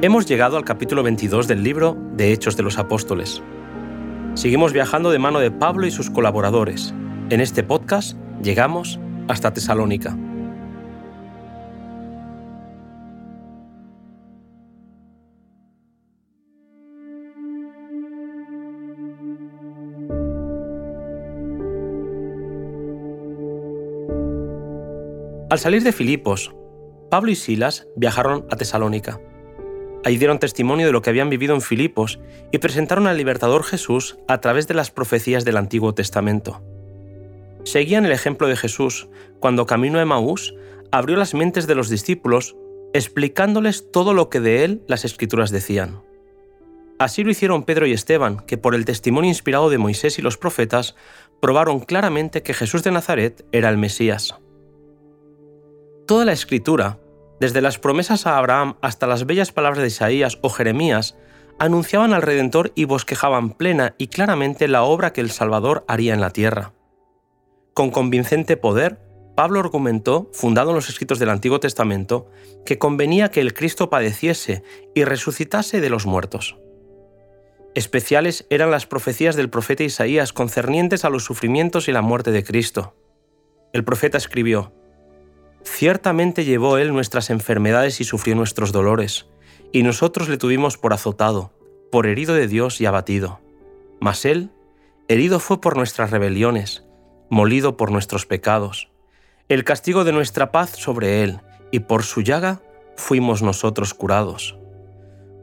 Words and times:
Hemos 0.00 0.24
llegado 0.24 0.56
al 0.56 0.64
capítulo 0.64 1.02
22 1.02 1.46
del 1.46 1.62
libro 1.62 1.94
de 2.16 2.32
Hechos 2.32 2.56
de 2.56 2.62
los 2.62 2.78
Apóstoles. 2.78 3.42
Seguimos 4.32 4.72
viajando 4.72 5.10
de 5.10 5.18
mano 5.18 5.40
de 5.40 5.50
Pablo 5.50 5.86
y 5.86 5.90
sus 5.90 6.08
colaboradores. 6.08 6.94
En 7.28 7.42
este 7.42 7.62
podcast 7.62 8.16
llegamos 8.42 8.98
hasta 9.28 9.52
Tesalónica. 9.52 10.16
Al 25.50 25.58
salir 25.58 25.82
de 25.82 25.92
Filipos, 25.92 26.54
Pablo 27.12 27.30
y 27.30 27.34
Silas 27.34 27.86
viajaron 27.94 28.46
a 28.50 28.56
Tesalónica. 28.56 29.20
Ahí 30.02 30.16
dieron 30.16 30.38
testimonio 30.38 30.86
de 30.86 30.92
lo 30.92 31.02
que 31.02 31.10
habían 31.10 31.28
vivido 31.28 31.54
en 31.54 31.60
Filipos 31.60 32.18
y 32.52 32.56
presentaron 32.56 33.06
al 33.06 33.18
libertador 33.18 33.64
Jesús 33.64 34.16
a 34.28 34.40
través 34.40 34.66
de 34.66 34.72
las 34.72 34.90
profecías 34.90 35.44
del 35.44 35.58
Antiguo 35.58 35.92
Testamento. 35.92 36.62
Seguían 37.64 38.06
el 38.06 38.12
ejemplo 38.12 38.46
de 38.46 38.56
Jesús 38.56 39.10
cuando 39.40 39.66
camino 39.66 39.98
a 39.98 40.02
Emaús 40.02 40.54
abrió 40.90 41.18
las 41.18 41.34
mentes 41.34 41.66
de 41.66 41.74
los 41.74 41.90
discípulos 41.90 42.56
explicándoles 42.94 43.92
todo 43.92 44.14
lo 44.14 44.30
que 44.30 44.40
de 44.40 44.64
él 44.64 44.82
las 44.88 45.04
escrituras 45.04 45.50
decían. 45.50 46.00
Así 46.98 47.24
lo 47.24 47.30
hicieron 47.30 47.64
Pedro 47.64 47.86
y 47.86 47.92
Esteban, 47.92 48.38
que 48.46 48.56
por 48.56 48.74
el 48.74 48.86
testimonio 48.86 49.28
inspirado 49.28 49.68
de 49.68 49.76
Moisés 49.76 50.18
y 50.18 50.22
los 50.22 50.38
profetas 50.38 50.94
probaron 51.42 51.80
claramente 51.80 52.42
que 52.42 52.54
Jesús 52.54 52.82
de 52.82 52.90
Nazaret 52.90 53.44
era 53.52 53.68
el 53.68 53.76
Mesías. 53.76 54.34
Toda 56.06 56.24
la 56.24 56.32
escritura, 56.32 56.98
desde 57.38 57.60
las 57.60 57.78
promesas 57.78 58.26
a 58.26 58.36
Abraham 58.36 58.76
hasta 58.82 59.06
las 59.06 59.24
bellas 59.24 59.52
palabras 59.52 59.80
de 59.80 59.88
Isaías 59.88 60.38
o 60.42 60.50
Jeremías, 60.50 61.16
anunciaban 61.58 62.12
al 62.12 62.22
Redentor 62.22 62.72
y 62.74 62.86
bosquejaban 62.86 63.50
plena 63.50 63.94
y 63.98 64.08
claramente 64.08 64.66
la 64.66 64.82
obra 64.82 65.12
que 65.12 65.20
el 65.20 65.30
Salvador 65.30 65.84
haría 65.86 66.12
en 66.12 66.20
la 66.20 66.30
tierra. 66.30 66.72
Con 67.72 67.90
convincente 67.90 68.56
poder, 68.56 68.98
Pablo 69.36 69.60
argumentó, 69.60 70.28
fundado 70.32 70.70
en 70.70 70.76
los 70.76 70.88
escritos 70.88 71.18
del 71.20 71.30
Antiguo 71.30 71.60
Testamento, 71.60 72.28
que 72.66 72.78
convenía 72.78 73.30
que 73.30 73.40
el 73.40 73.54
Cristo 73.54 73.88
padeciese 73.88 74.62
y 74.94 75.04
resucitase 75.04 75.80
de 75.80 75.88
los 75.88 76.04
muertos. 76.04 76.58
Especiales 77.74 78.46
eran 78.50 78.70
las 78.70 78.86
profecías 78.86 79.36
del 79.36 79.48
profeta 79.48 79.84
Isaías 79.84 80.32
concernientes 80.32 81.04
a 81.04 81.10
los 81.10 81.24
sufrimientos 81.24 81.88
y 81.88 81.92
la 81.92 82.02
muerte 82.02 82.32
de 82.32 82.44
Cristo. 82.44 82.94
El 83.72 83.84
profeta 83.84 84.18
escribió, 84.18 84.74
Ciertamente 85.64 86.44
llevó 86.44 86.78
Él 86.78 86.92
nuestras 86.92 87.30
enfermedades 87.30 88.00
y 88.00 88.04
sufrió 88.04 88.34
nuestros 88.34 88.72
dolores, 88.72 89.26
y 89.72 89.82
nosotros 89.82 90.28
le 90.28 90.36
tuvimos 90.36 90.76
por 90.76 90.92
azotado, 90.92 91.52
por 91.90 92.06
herido 92.06 92.34
de 92.34 92.48
Dios 92.48 92.80
y 92.80 92.86
abatido. 92.86 93.40
Mas 94.00 94.24
Él, 94.24 94.50
herido 95.08 95.40
fue 95.40 95.60
por 95.60 95.76
nuestras 95.76 96.10
rebeliones, 96.10 96.84
molido 97.30 97.76
por 97.76 97.90
nuestros 97.90 98.26
pecados. 98.26 98.90
El 99.48 99.64
castigo 99.64 100.04
de 100.04 100.12
nuestra 100.12 100.52
paz 100.52 100.70
sobre 100.70 101.22
Él, 101.22 101.40
y 101.70 101.80
por 101.80 102.02
su 102.02 102.22
llaga 102.22 102.60
fuimos 102.96 103.42
nosotros 103.42 103.94
curados. 103.94 104.58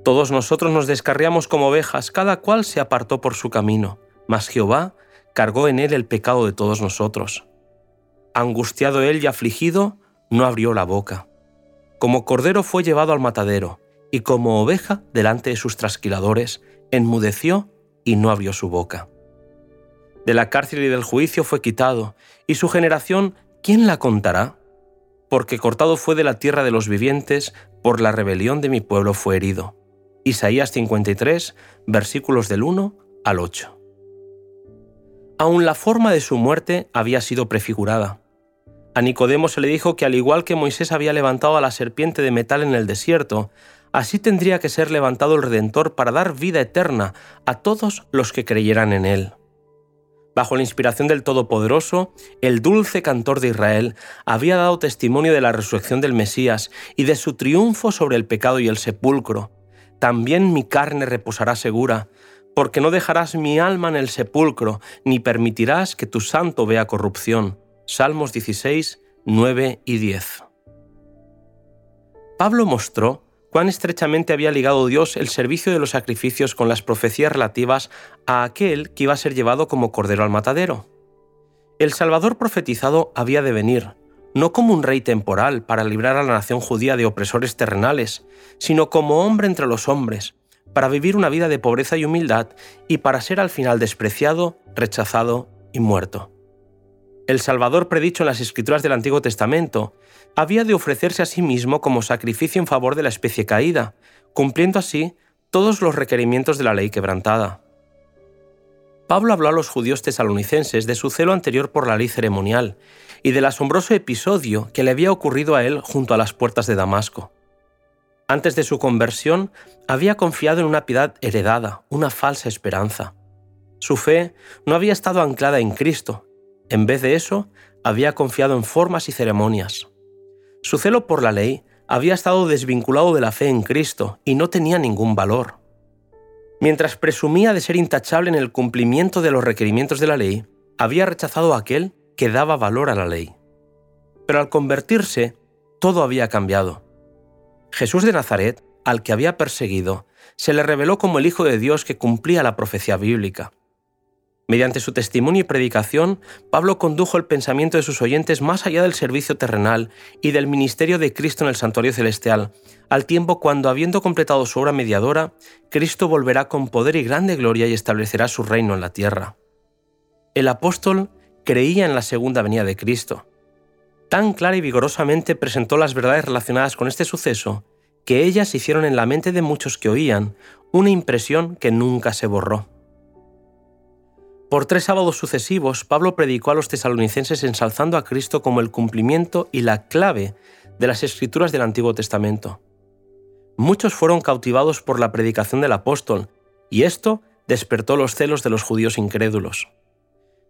Todos 0.03 0.31
nosotros 0.31 0.71
nos 0.71 0.87
descarriamos 0.87 1.47
como 1.47 1.67
ovejas, 1.67 2.11
cada 2.11 2.37
cual 2.37 2.63
se 2.63 2.79
apartó 2.79 3.21
por 3.21 3.35
su 3.35 3.49
camino, 3.49 3.99
mas 4.27 4.47
Jehová 4.47 4.95
cargó 5.33 5.67
en 5.67 5.79
Él 5.79 5.93
el 5.93 6.05
pecado 6.05 6.45
de 6.45 6.53
todos 6.53 6.81
nosotros. 6.81 7.45
Angustiado 8.33 9.01
Él 9.01 9.23
y 9.23 9.27
afligido, 9.27 9.97
no 10.29 10.45
abrió 10.45 10.73
la 10.73 10.83
boca. 10.83 11.27
Como 11.99 12.25
cordero 12.25 12.63
fue 12.63 12.83
llevado 12.83 13.13
al 13.13 13.19
matadero, 13.19 13.79
y 14.11 14.21
como 14.21 14.61
oveja 14.61 15.03
delante 15.13 15.49
de 15.49 15.55
sus 15.55 15.77
trasquiladores, 15.77 16.61
enmudeció 16.91 17.69
y 18.03 18.15
no 18.15 18.31
abrió 18.31 18.53
su 18.53 18.69
boca. 18.69 19.09
De 20.25 20.33
la 20.33 20.49
cárcel 20.49 20.83
y 20.83 20.87
del 20.87 21.03
juicio 21.03 21.43
fue 21.43 21.61
quitado, 21.61 22.15
y 22.47 22.55
su 22.55 22.69
generación, 22.69 23.35
¿quién 23.61 23.87
la 23.87 23.97
contará? 23.97 24.57
Porque 25.29 25.59
cortado 25.59 25.97
fue 25.97 26.15
de 26.15 26.23
la 26.23 26.39
tierra 26.39 26.63
de 26.63 26.71
los 26.71 26.87
vivientes, 26.87 27.53
por 27.83 28.01
la 28.01 28.11
rebelión 28.11 28.61
de 28.61 28.69
mi 28.69 28.81
pueblo 28.81 29.13
fue 29.13 29.35
herido. 29.35 29.75
Isaías 30.23 30.71
53, 30.71 31.55
versículos 31.87 32.49
del 32.49 32.63
1 32.63 32.95
al 33.23 33.39
8. 33.39 33.79
Aun 35.37 35.65
la 35.65 35.75
forma 35.75 36.11
de 36.11 36.19
su 36.19 36.37
muerte 36.37 36.89
había 36.93 37.21
sido 37.21 37.47
prefigurada. 37.47 38.18
A 38.99 39.01
Nicodemo 39.01 39.47
se 39.47 39.61
le 39.61 39.69
dijo 39.69 39.95
que 39.95 40.03
al 40.03 40.13
igual 40.13 40.43
que 40.43 40.57
Moisés 40.57 40.91
había 40.91 41.13
levantado 41.13 41.55
a 41.55 41.61
la 41.61 41.71
serpiente 41.71 42.21
de 42.21 42.31
metal 42.31 42.63
en 42.63 42.75
el 42.75 42.85
desierto, 42.85 43.49
así 43.93 44.19
tendría 44.19 44.59
que 44.59 44.67
ser 44.67 44.91
levantado 44.91 45.35
el 45.35 45.41
Redentor 45.41 45.95
para 45.95 46.11
dar 46.11 46.35
vida 46.35 46.59
eterna 46.59 47.13
a 47.45 47.61
todos 47.61 48.07
los 48.11 48.33
que 48.33 48.43
creyeran 48.43 48.91
en 48.91 49.05
él. 49.05 49.31
Bajo 50.35 50.57
la 50.57 50.63
inspiración 50.63 51.07
del 51.07 51.23
Todopoderoso, 51.23 52.13
el 52.41 52.61
dulce 52.61 53.01
cantor 53.01 53.39
de 53.39 53.47
Israel 53.47 53.95
había 54.25 54.57
dado 54.57 54.79
testimonio 54.79 55.31
de 55.31 55.39
la 55.39 55.53
resurrección 55.53 56.01
del 56.01 56.11
Mesías 56.11 56.69
y 56.97 57.05
de 57.05 57.15
su 57.15 57.35
triunfo 57.35 57.93
sobre 57.93 58.17
el 58.17 58.25
pecado 58.25 58.59
y 58.59 58.67
el 58.67 58.77
sepulcro. 58.77 59.49
También 59.99 60.51
mi 60.51 60.65
carne 60.65 61.05
reposará 61.05 61.55
segura, 61.55 62.09
porque 62.53 62.81
no 62.81 62.91
dejarás 62.91 63.35
mi 63.35 63.59
alma 63.59 63.87
en 63.87 63.95
el 63.95 64.09
sepulcro, 64.09 64.81
ni 65.05 65.19
permitirás 65.19 65.95
que 65.95 66.05
tu 66.05 66.19
santo 66.19 66.65
vea 66.65 66.85
corrupción. 66.85 67.57
Salmos 67.91 68.31
16, 68.33 69.01
9 69.25 69.81
y 69.83 69.97
10. 69.97 70.43
Pablo 72.37 72.67
mostró 72.67 73.23
cuán 73.49 73.67
estrechamente 73.67 74.31
había 74.31 74.51
ligado 74.51 74.85
Dios 74.85 75.17
el 75.17 75.27
servicio 75.27 75.73
de 75.73 75.79
los 75.79 75.89
sacrificios 75.89 76.53
con 76.53 76.69
las 76.69 76.83
profecías 76.83 77.31
relativas 77.31 77.89
a 78.27 78.43
aquel 78.43 78.91
que 78.91 79.05
iba 79.05 79.13
a 79.13 79.17
ser 79.17 79.33
llevado 79.33 79.67
como 79.67 79.91
cordero 79.91 80.23
al 80.23 80.29
matadero. 80.29 80.85
El 81.79 81.91
Salvador 81.91 82.37
profetizado 82.37 83.11
había 83.15 83.41
de 83.41 83.53
venir, 83.53 83.95
no 84.35 84.53
como 84.53 84.75
un 84.75 84.83
rey 84.83 85.01
temporal 85.01 85.63
para 85.63 85.83
librar 85.83 86.15
a 86.15 86.21
la 86.21 86.33
nación 86.33 86.59
judía 86.59 86.95
de 86.95 87.07
opresores 87.07 87.57
terrenales, 87.57 88.23
sino 88.59 88.91
como 88.91 89.25
hombre 89.25 89.47
entre 89.47 89.65
los 89.65 89.87
hombres, 89.89 90.35
para 90.75 90.89
vivir 90.89 91.15
una 91.15 91.29
vida 91.29 91.47
de 91.47 91.57
pobreza 91.57 91.97
y 91.97 92.05
humildad 92.05 92.49
y 92.87 92.99
para 92.99 93.19
ser 93.19 93.39
al 93.39 93.49
final 93.49 93.79
despreciado, 93.79 94.59
rechazado 94.75 95.49
y 95.73 95.79
muerto 95.79 96.31
el 97.29 97.39
Salvador 97.39 97.89
predicho 97.89 98.23
en 98.23 98.27
las 98.27 98.39
escrituras 98.39 98.81
del 98.81 98.91
Antiguo 98.91 99.21
Testamento, 99.21 99.93
había 100.35 100.63
de 100.63 100.73
ofrecerse 100.73 101.21
a 101.21 101.27
sí 101.27 101.43
mismo 101.43 101.79
como 101.79 102.01
sacrificio 102.01 102.59
en 102.59 102.65
favor 102.65 102.95
de 102.95 103.03
la 103.03 103.09
especie 103.09 103.45
caída, 103.45 103.93
cumpliendo 104.33 104.79
así 104.79 105.15
todos 105.51 105.83
los 105.83 105.93
requerimientos 105.93 106.57
de 106.57 106.63
la 106.63 106.73
ley 106.73 106.89
quebrantada. 106.89 107.61
Pablo 109.07 109.31
habló 109.31 109.47
a 109.47 109.51
los 109.51 109.69
judíos 109.69 110.01
tesalonicenses 110.01 110.87
de 110.87 110.95
su 110.95 111.11
celo 111.11 111.31
anterior 111.31 111.71
por 111.71 111.85
la 111.85 111.97
ley 111.97 112.07
ceremonial 112.07 112.77
y 113.21 113.29
del 113.29 113.45
asombroso 113.45 113.93
episodio 113.93 114.71
que 114.73 114.81
le 114.81 114.89
había 114.89 115.11
ocurrido 115.11 115.55
a 115.55 115.63
él 115.63 115.81
junto 115.81 116.15
a 116.15 116.17
las 116.17 116.33
puertas 116.33 116.65
de 116.65 116.73
Damasco. 116.73 117.31
Antes 118.27 118.55
de 118.55 118.63
su 118.63 118.79
conversión, 118.79 119.51
había 119.87 120.17
confiado 120.17 120.61
en 120.61 120.65
una 120.65 120.87
piedad 120.87 121.13
heredada, 121.21 121.83
una 121.89 122.09
falsa 122.09 122.49
esperanza. 122.49 123.13
Su 123.77 123.97
fe 123.97 124.33
no 124.65 124.73
había 124.73 124.93
estado 124.93 125.21
anclada 125.21 125.59
en 125.59 125.69
Cristo, 125.69 126.25
en 126.69 126.85
vez 126.85 127.01
de 127.01 127.15
eso, 127.15 127.49
había 127.83 128.13
confiado 128.13 128.55
en 128.55 128.63
formas 128.63 129.09
y 129.09 129.11
ceremonias. 129.11 129.87
Su 130.61 130.77
celo 130.77 131.07
por 131.07 131.23
la 131.23 131.31
ley 131.31 131.63
había 131.87 132.13
estado 132.13 132.47
desvinculado 132.47 133.13
de 133.13 133.21
la 133.21 133.31
fe 133.31 133.47
en 133.47 133.63
Cristo 133.63 134.19
y 134.25 134.35
no 134.35 134.49
tenía 134.49 134.77
ningún 134.77 135.15
valor. 135.15 135.55
Mientras 136.61 136.97
presumía 136.97 137.53
de 137.53 137.61
ser 137.61 137.77
intachable 137.77 138.29
en 138.29 138.35
el 138.35 138.51
cumplimiento 138.51 139.21
de 139.21 139.31
los 139.31 139.43
requerimientos 139.43 139.99
de 139.99 140.07
la 140.07 140.17
ley, 140.17 140.45
había 140.77 141.05
rechazado 141.05 141.53
aquel 141.55 141.93
que 142.17 142.29
daba 142.29 142.57
valor 142.57 142.89
a 142.89 142.95
la 142.95 143.07
ley. 143.07 143.33
Pero 144.27 144.39
al 144.39 144.49
convertirse, 144.49 145.35
todo 145.79 146.03
había 146.03 146.27
cambiado. 146.27 146.83
Jesús 147.71 148.03
de 148.03 148.11
Nazaret, 148.11 148.61
al 148.83 149.01
que 149.01 149.13
había 149.13 149.37
perseguido, 149.37 150.05
se 150.35 150.53
le 150.53 150.63
reveló 150.63 150.97
como 150.97 151.19
el 151.19 151.25
Hijo 151.25 151.43
de 151.43 151.57
Dios 151.57 151.85
que 151.85 151.97
cumplía 151.97 152.43
la 152.43 152.55
profecía 152.55 152.97
bíblica. 152.97 153.51
Mediante 154.49 154.79
su 154.79 154.93
testimonio 154.93 155.41
y 155.41 155.43
predicación, 155.43 156.19
Pablo 156.49 156.79
condujo 156.79 157.17
el 157.17 157.25
pensamiento 157.25 157.77
de 157.77 157.83
sus 157.83 158.01
oyentes 158.01 158.41
más 158.41 158.65
allá 158.65 158.81
del 158.81 158.95
servicio 158.95 159.37
terrenal 159.37 159.91
y 160.23 160.31
del 160.31 160.47
ministerio 160.47 160.97
de 160.97 161.13
Cristo 161.13 161.43
en 161.43 161.49
el 161.49 161.55
santuario 161.55 161.93
celestial, 161.93 162.51
al 162.89 163.05
tiempo 163.05 163.39
cuando, 163.39 163.69
habiendo 163.69 164.01
completado 164.01 164.47
su 164.47 164.59
obra 164.59 164.71
mediadora, 164.71 165.33
Cristo 165.69 166.07
volverá 166.07 166.47
con 166.47 166.67
poder 166.67 166.95
y 166.95 167.03
grande 167.03 167.35
gloria 167.35 167.67
y 167.67 167.73
establecerá 167.73 168.27
su 168.27 168.41
reino 168.41 168.73
en 168.73 168.81
la 168.81 168.91
tierra. 168.91 169.37
El 170.33 170.47
apóstol 170.47 171.11
creía 171.45 171.85
en 171.85 171.93
la 171.93 172.01
segunda 172.01 172.41
venida 172.41 172.63
de 172.63 172.75
Cristo. 172.75 173.27
Tan 174.09 174.33
clara 174.33 174.57
y 174.57 174.61
vigorosamente 174.61 175.35
presentó 175.35 175.77
las 175.77 175.93
verdades 175.93 176.25
relacionadas 176.25 176.75
con 176.75 176.87
este 176.87 177.05
suceso, 177.05 177.65
que 178.03 178.23
ellas 178.23 178.55
hicieron 178.55 178.83
en 178.83 178.95
la 178.95 179.05
mente 179.05 179.31
de 179.31 179.43
muchos 179.43 179.77
que 179.77 179.89
oían 179.89 180.35
una 180.71 180.89
impresión 180.89 181.55
que 181.55 181.69
nunca 181.69 182.13
se 182.13 182.25
borró. 182.25 182.78
Por 184.49 184.65
tres 184.65 184.85
sábados 184.85 185.15
sucesivos, 185.15 185.85
Pablo 185.85 186.15
predicó 186.15 186.49
a 186.49 186.55
los 186.55 186.67
tesalonicenses 186.67 187.43
ensalzando 187.43 187.97
a 187.97 188.03
Cristo 188.03 188.41
como 188.41 188.61
el 188.61 188.71
cumplimiento 188.71 189.47
y 189.51 189.61
la 189.61 189.87
clave 189.87 190.33
de 190.79 190.87
las 190.87 191.03
escrituras 191.03 191.51
del 191.51 191.61
Antiguo 191.61 191.93
Testamento. 191.93 192.59
Muchos 193.57 193.93
fueron 193.93 194.21
cautivados 194.21 194.81
por 194.81 194.99
la 194.99 195.11
predicación 195.11 195.61
del 195.61 195.73
apóstol, 195.73 196.29
y 196.71 196.83
esto 196.83 197.21
despertó 197.47 197.95
los 197.95 198.15
celos 198.15 198.41
de 198.41 198.49
los 198.49 198.63
judíos 198.63 198.97
incrédulos. 198.97 199.69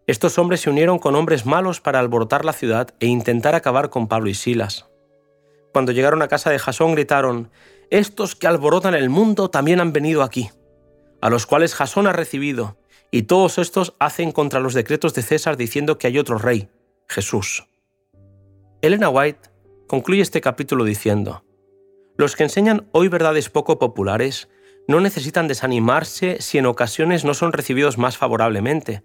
Estos 0.08 0.38
hombres 0.38 0.62
se 0.62 0.70
unieron 0.70 0.98
con 0.98 1.16
hombres 1.16 1.46
malos 1.46 1.82
para 1.82 2.00
alborotar 2.00 2.46
la 2.46 2.54
ciudad 2.54 2.94
e 3.00 3.08
intentar 3.08 3.54
acabar 3.54 3.90
con 3.90 4.08
Pablo 4.08 4.30
y 4.30 4.34
Silas. 4.34 4.88
Cuando 5.74 5.92
llegaron 5.92 6.22
a 6.22 6.28
casa 6.30 6.50
de 6.50 6.60
Jasón 6.60 6.94
gritaron, 6.94 7.52
Estos 7.90 8.36
que 8.36 8.48
alborotan 8.48 8.96
el 8.96 9.10
mundo 9.10 9.50
también 9.50 9.82
han 9.82 9.92
venido 9.92 10.24
aquí, 10.24 10.52
a 11.22 11.30
los 11.30 11.46
cuales 11.46 11.76
Jasón 11.76 12.08
ha 12.08 12.14
recibido, 12.14 12.78
y 13.12 13.24
todos 13.24 13.58
estos 13.58 13.96
hacen 14.00 14.32
contra 14.32 14.60
los 14.60 14.74
decretos 14.74 15.14
de 15.14 15.22
César 15.22 15.58
diciendo 15.58 15.98
que 15.98 16.08
hay 16.08 16.20
otro 16.20 16.38
rey, 16.38 16.70
Jesús. 17.08 17.68
Elena 18.82 19.10
White 19.10 19.50
concluye 19.88 20.22
este 20.22 20.42
capítulo 20.42 20.84
diciendo, 20.84 21.44
Los 22.18 22.36
que 22.36 22.44
enseñan 22.44 22.88
hoy 22.92 23.08
verdades 23.08 23.50
poco 23.50 23.80
populares 23.80 24.50
no 24.88 25.00
necesitan 25.00 25.48
desanimarse 25.48 26.38
si 26.42 26.58
en 26.58 26.66
ocasiones 26.66 27.26
no 27.26 27.34
son 27.34 27.54
recibidos 27.54 27.98
más 27.98 28.18
favorablemente, 28.18 29.04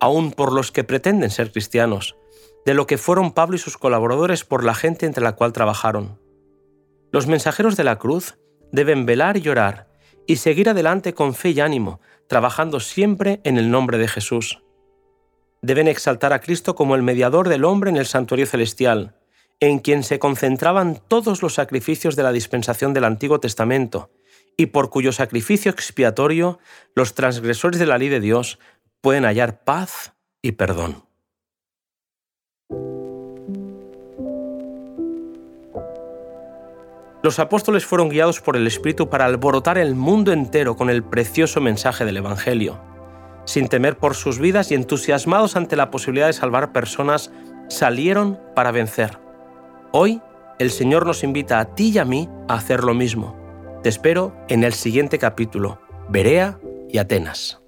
aun 0.00 0.32
por 0.32 0.52
los 0.52 0.72
que 0.72 0.84
pretenden 0.84 1.30
ser 1.30 1.52
cristianos, 1.52 2.16
de 2.64 2.74
lo 2.74 2.86
que 2.86 2.98
fueron 2.98 3.32
Pablo 3.32 3.56
y 3.56 3.58
sus 3.58 3.78
colaboradores 3.78 4.44
por 4.44 4.64
la 4.64 4.74
gente 4.74 5.06
entre 5.06 5.22
la 5.24 5.32
cual 5.32 5.52
trabajaron. 5.52 6.20
Los 7.12 7.26
mensajeros 7.26 7.76
de 7.76 7.84
la 7.84 7.98
cruz 7.98 8.38
deben 8.72 9.06
velar 9.06 9.36
y 9.36 9.40
llorar 9.40 9.85
y 10.26 10.36
seguir 10.36 10.68
adelante 10.68 11.14
con 11.14 11.34
fe 11.34 11.50
y 11.50 11.60
ánimo, 11.60 12.00
trabajando 12.28 12.80
siempre 12.80 13.40
en 13.44 13.58
el 13.58 13.70
nombre 13.70 13.98
de 13.98 14.08
Jesús. 14.08 14.62
Deben 15.62 15.88
exaltar 15.88 16.32
a 16.32 16.40
Cristo 16.40 16.74
como 16.74 16.94
el 16.94 17.02
mediador 17.02 17.48
del 17.48 17.64
hombre 17.64 17.90
en 17.90 17.96
el 17.96 18.06
santuario 18.06 18.46
celestial, 18.46 19.16
en 19.60 19.78
quien 19.78 20.02
se 20.02 20.18
concentraban 20.18 21.00
todos 21.08 21.42
los 21.42 21.54
sacrificios 21.54 22.16
de 22.16 22.22
la 22.22 22.32
dispensación 22.32 22.92
del 22.92 23.04
Antiguo 23.04 23.40
Testamento, 23.40 24.10
y 24.56 24.66
por 24.66 24.90
cuyo 24.90 25.12
sacrificio 25.12 25.70
expiatorio 25.70 26.58
los 26.94 27.14
transgresores 27.14 27.78
de 27.78 27.86
la 27.86 27.98
ley 27.98 28.08
de 28.08 28.20
Dios 28.20 28.58
pueden 29.00 29.24
hallar 29.24 29.64
paz 29.64 30.14
y 30.42 30.52
perdón. 30.52 31.05
Los 37.26 37.40
apóstoles 37.40 37.84
fueron 37.84 38.08
guiados 38.08 38.40
por 38.40 38.56
el 38.56 38.68
Espíritu 38.68 39.10
para 39.10 39.24
alborotar 39.24 39.78
el 39.78 39.96
mundo 39.96 40.32
entero 40.32 40.76
con 40.76 40.88
el 40.88 41.02
precioso 41.02 41.60
mensaje 41.60 42.04
del 42.04 42.18
Evangelio. 42.18 42.80
Sin 43.46 43.66
temer 43.66 43.98
por 43.98 44.14
sus 44.14 44.38
vidas 44.38 44.70
y 44.70 44.76
entusiasmados 44.76 45.56
ante 45.56 45.74
la 45.74 45.90
posibilidad 45.90 46.28
de 46.28 46.34
salvar 46.34 46.70
personas, 46.70 47.32
salieron 47.68 48.38
para 48.54 48.70
vencer. 48.70 49.18
Hoy, 49.90 50.22
el 50.60 50.70
Señor 50.70 51.04
nos 51.04 51.24
invita 51.24 51.58
a 51.58 51.74
ti 51.74 51.88
y 51.88 51.98
a 51.98 52.04
mí 52.04 52.28
a 52.46 52.54
hacer 52.54 52.84
lo 52.84 52.94
mismo. 52.94 53.36
Te 53.82 53.88
espero 53.88 54.32
en 54.48 54.62
el 54.62 54.72
siguiente 54.72 55.18
capítulo, 55.18 55.80
Berea 56.08 56.60
y 56.88 56.98
Atenas. 56.98 57.60